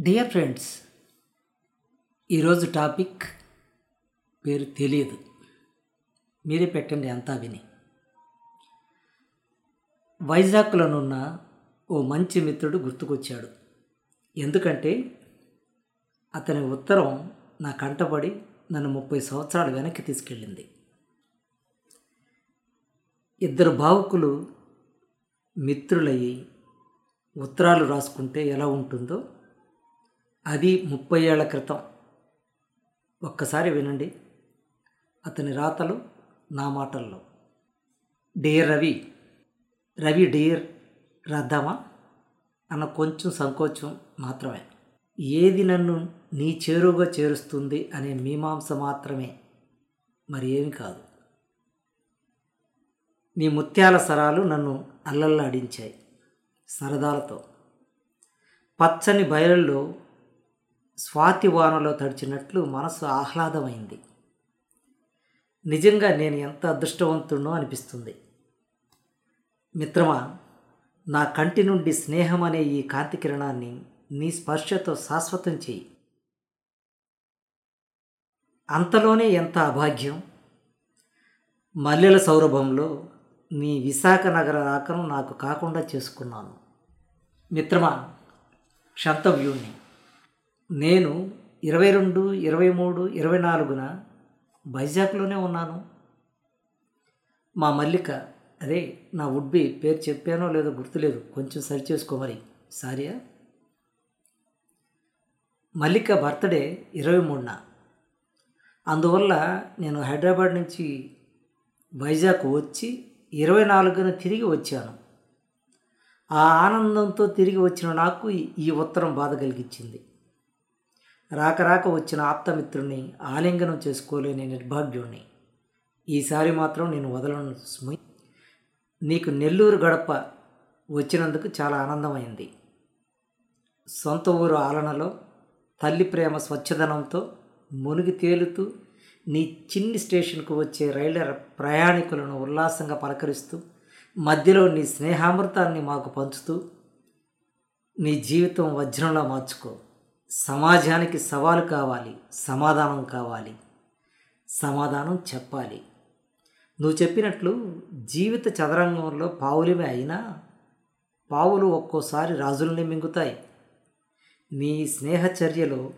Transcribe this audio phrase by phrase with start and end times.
[0.00, 0.82] Dear friends
[2.30, 3.22] ఈరోజు topic
[4.46, 5.18] పేరు తెలియదు
[6.46, 7.60] మీరే పెట్టండి అంతా విని.
[10.22, 11.38] వైజాగ్లోనున్న
[11.90, 13.48] ఓ మంచి మిత్రుడు గుర్తుకొచ్చాడు.
[14.36, 15.20] ఎందుకంటే
[16.34, 18.42] అతని ఉత్తరం నా కంటపడి
[18.72, 20.70] నన్ను ముప్పై సంవత్సరాలు వెనక్కి తీసుకెళ్ళింది.
[23.42, 24.46] ఇద్దరు భావుకులు
[25.58, 26.48] మిత్రులయ్యి
[27.36, 29.28] ఉత్తరాలు రాసుకుంటే ఎలా ఉంటుందో
[30.46, 31.80] అది ముప్పై ఏళ్ళ క్రితం.
[33.22, 34.14] ఒక్కసారి వినండి.
[35.26, 36.02] అతని రాతలు
[36.52, 37.20] నా మాటల్లో.
[38.38, 39.12] డియర్ రవి
[40.00, 40.66] రవి డేర్
[41.30, 41.84] రద్దామా?
[42.72, 44.66] అన్న కొంచెం సంకోచం మాత్రమే.
[45.20, 49.38] ఏది నన్ను నీ చేరువుగా చేరుస్తుంది అనే మీమాంస మాత్రమే.
[50.30, 51.02] మరి ఏమి కాదు.
[53.38, 55.94] నీ ముత్యాల సరాలు నన్ను అల్లల్లాడించాయి
[56.68, 57.44] సరదాలతో.
[58.80, 59.94] పచ్చని బయలుల్లో
[60.98, 64.00] స్వాతి వానలో తడిచినట్లు మనసు ఆహ్లాదమైంది.
[65.66, 68.14] నిజంగా నేను ఎంత అదృష్టవంతుడో అనిపిస్తుంది.
[69.76, 70.36] మిత్రమా
[71.08, 75.96] నా కంటి నుండి స్నేహం అనే ఈ కాంతి కిరణాన్ని నీ స్పర్శతో శాశ్వతం చేయి.
[78.70, 80.22] అంతలోనే ఎంత అభాగ్యం?
[81.76, 83.08] మల్లెల సౌరభంలో
[83.52, 86.56] నీ విశాఖ నగర రాకను నాకు కాకుండా చేసుకున్నాను.
[87.52, 88.14] మిత్రమా
[88.94, 89.74] క్షంతవ్యూణ్ణి.
[90.70, 91.30] నేను
[91.64, 94.00] ఇరవై రెండు ఇరవై మూడు ఇరవై నాలుగున
[94.68, 95.84] వైజాగ్లోనే ఉన్నాను.
[97.56, 98.10] మా మల్లిక
[98.62, 101.18] అదే నా వుడ్బి పేరు చెప్పానో లేదో గుర్తులేదు.
[101.34, 102.38] కొంచెం సరి చేసుకో మరి.
[102.70, 103.20] సారియా?
[105.76, 107.60] మల్లిక బర్త్డే ఇరవై మూడున.
[108.88, 111.16] అందువల్ల నేను హైదరాబాద్ నుంచి
[111.96, 114.98] వైజాగ్ వచ్చి ఇరవై నాలుగున తిరిగి వచ్చాను.
[116.32, 120.05] ఆ ఆనందంతో తిరిగి వచ్చిన నాకు ఈ ఉత్తరం బాధ కలిగించింది.
[121.32, 125.22] రాక రాక వచ్చిన ఆప్తమిత్రుని ఆలింగనం చేసుకోలేని నిర్భాగ్యుణ్ణి.
[126.08, 127.98] ఈసారి మాత్రం నేను వదలను సుమి.
[129.02, 130.24] నీకు నెల్లూరు గడప
[130.90, 132.50] వచ్చినందుకు చాలా ఆనందమైంది.
[133.88, 135.14] సొంత ఊరు ఆలనలో
[135.82, 137.32] తల్లి ప్రేమ స్వచ్ఛదనంతో
[137.72, 138.72] మునిగి తేలుతూ
[139.28, 143.60] నీ చిన్ని స్టేషన్కు వచ్చే రైళ్ళ ప్రయాణికులను ఉల్లాసంగా పలకరిస్తూ
[144.18, 146.70] మధ్యలో నీ స్నేహామృతాన్ని మాకు పంచుతూ
[148.00, 149.76] నీ జీవితం వజ్రంలా మార్చుకో.
[150.30, 153.56] సమాజానికి సవాలు కావాలి సమాధానం కావాలి
[154.48, 155.82] సమాధానం చెప్పాలి.
[156.80, 160.38] నువ్వు చెప్పినట్లు జీవిత చదరంగంలో పావులమే అయినా
[161.30, 163.44] పావులు ఒక్కోసారి రాజుల్ని మింగుతాయి.
[164.52, 165.90] నీ స్నేహచర్యలో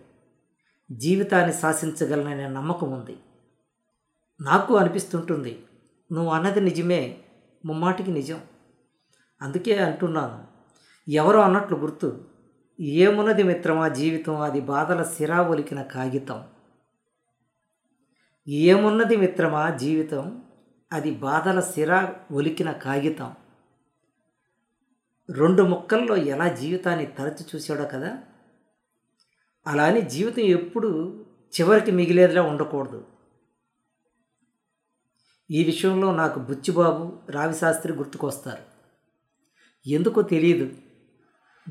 [0.93, 3.17] జీవితాన్ని శాసించగలననే నమ్మకం ఉంది.
[4.41, 5.67] నాకు అనిపిస్తుంటుంది
[6.13, 7.19] నువ్వు అన్నది నిజమే
[7.65, 8.41] ముమ్మాటికి నిజం.
[9.43, 10.47] అందుకే అంటున్నాను
[11.11, 12.25] ఎవరో అన్నట్లు గుర్తు.
[12.81, 14.41] ఏమున్నది మిత్రమా జీవితం?
[14.41, 16.45] అది బాధల సిరా ఒలికిన కాగితం.
[18.49, 20.45] ఏమున్నది మిత్రమా జీవితం?
[20.93, 23.35] అది బాధల సిరా ఒలికిన కాగితం.
[25.31, 28.19] రెండు ముక్కల్లో ఎలా జీవితాన్ని తరచి చూశాడో కదా?
[29.67, 31.25] అలానే జీవితం ఎప్పుడు
[31.61, 33.07] చివరికి మిగిలేదిలా ఉండకూడదు.
[35.51, 38.63] ఈ విషయంలో నాకు బుచ్చిబాబు రావిశాస్త్రి గుర్తుకొస్తారు.
[39.89, 40.88] ఎందుకో తెలియదు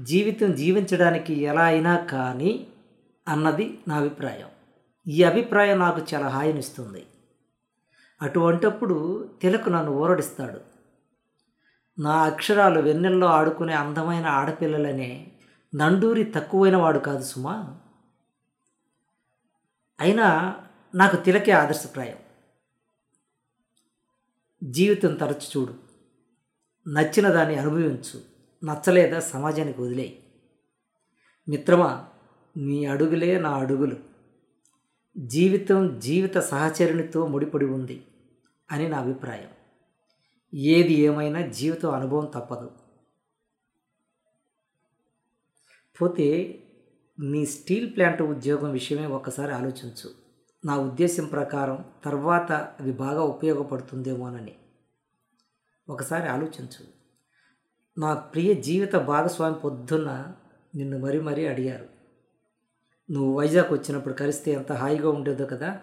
[0.04, 2.68] జీవితం జీవించడానికి ఎలా అయినా కానీ
[3.28, 4.50] అన్నది నా అభిప్రాయం.
[5.08, 7.06] ఈ అభిప్రాయం నాకు చాలా హాయినిస్తుంది.
[8.22, 10.62] అటువంటప్పుడు తిలకు నన్ను ఊరడిస్తాడు.
[12.02, 15.32] నా అక్షరాలు వెన్నెల్లో ఆడుకునే అందమైన ఆడపిల్లలనే
[15.76, 17.78] నండూరి తక్కువైన వాడు కాదు సుమా.
[20.00, 20.56] అయినా
[20.96, 22.18] నాకు తిలకే ఆదర్శప్రాయం.
[24.64, 25.74] జీవితం తరచు చూడు.
[26.90, 28.37] నచ్చిన దాన్ని అనుభవించు.
[28.64, 30.24] నచ్చలేదా సమాజానికి వదిలేయి
[31.50, 32.10] మిత్రమా
[32.58, 33.96] నీ అడుగులే నా అడుగులు.
[35.18, 38.04] జీవితం జీవిత సహచరునితో ముడిపడి ఉంది
[38.72, 39.50] అని నా అభిప్రాయం.
[40.54, 42.72] ఏది ఏమైనా జీవితం అనుభవం తప్పదు.
[46.02, 46.60] పోతే
[47.20, 50.10] నీ స్టీల్ ప్లాంట్ ఉద్యోగం విషయమే ఒకసారి ఆలోచించు.
[50.66, 54.56] నా ఉద్దేశం ప్రకారం తర్వాత అవి బాగా ఉపయోగపడుతుందేమోనని.
[55.90, 56.97] ఒకసారి ఆలోచించు.
[57.98, 60.34] నా ప్రియ జీవిత భాగస్వామి పొద్దున్న
[60.76, 61.90] నిన్ను మరీ మరీ అడిగారు.
[63.12, 65.82] నువ్వు వైజాగ్ వచ్చినప్పుడు కలిస్తే ఎంత హాయిగా ఉండేదో కదా?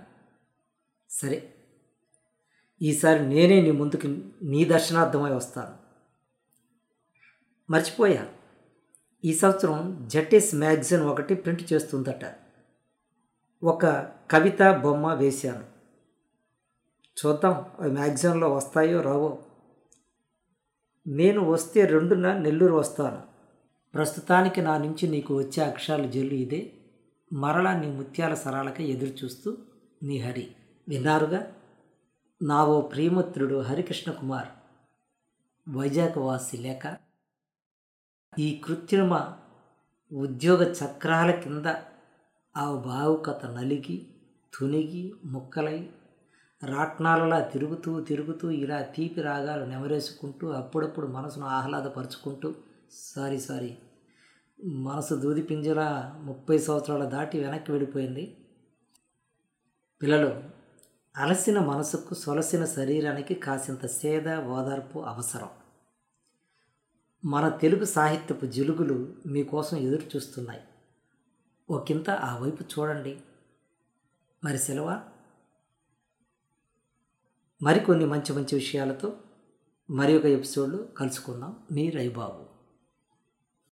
[1.11, 1.55] సరే
[2.82, 5.75] ఈసారి నేనే నీ ముందుకి నీ దర్శనార్థమై వస్తాను.
[7.72, 8.26] మర్చిపోయా.
[9.25, 12.34] ఈ సంవత్సరం జటిస్ మ్యాగజైన్ ఒకటి ప్రింట్ చేస్తుందట.
[13.62, 13.87] ఒక
[14.31, 15.64] కవిత బొమ్మ వేశాను.
[17.26, 19.38] చూద్దాం అవి మ్యాగజైన్లో వస్తాయో రావో.
[21.06, 23.22] నేను వస్తే రెండున నెల్లూరు వస్తాను.
[23.94, 26.72] ప్రస్తుతానికి నా నుంచి నీకు వచ్చే అక్షరాలు జల్లు ఇదే.
[27.32, 29.56] మరలా నీ ముత్యాల సరాలకై ఎదురు చూస్తూ
[30.02, 30.48] నీ హరి
[30.88, 31.52] విన్నారుగా?
[32.42, 34.48] నా ఓ ప్రియమిత్రుడు హరికృష్ణ కుమార్.
[35.68, 36.96] వైజాగ్ వాసి లేక
[38.38, 39.32] ఈ కృత్రిమ
[40.12, 41.66] ఉద్యోగ చక్రాల కింద
[42.56, 44.06] ఆ భావుకత నలిగి
[44.58, 45.90] తునిగి ముక్కలై
[46.64, 52.55] రాట్నాలలా తిరుగుతూ తిరుగుతూ ఇలా తీపి రాగాలు నెమరేసుకుంటూ అప్పుడప్పుడు మనసును ఆహ్లాదపరుచుకుంటూ
[52.93, 53.78] సారీ సారీ
[54.64, 58.37] మనసు దూది పింజలా ముప్పై సంవత్సరాల దాటి వెనక్కి వెళ్ళిపోయింది.
[60.02, 60.43] పిల్లలు
[61.16, 65.49] అలసిన మనసుకు సొలసిన శరీరానికి కాసింత సేద ఓదార్పు అవసరం.
[67.25, 70.60] మన తెలుగు సాహిత్యపు జిలుగులు మీకోసం ఎదురు చూస్తున్నాయి
[71.70, 73.20] ఒకంత ఆ వైపు చూడండి.
[74.44, 75.02] మరి సెలవా?
[77.62, 79.12] మరికొన్ని మంచి మంచి విషయాలతో
[79.90, 81.56] మరి ఒక ఎపిసోడ్లో కలుసుకుందాం.
[81.72, 82.53] మీ రైబాబు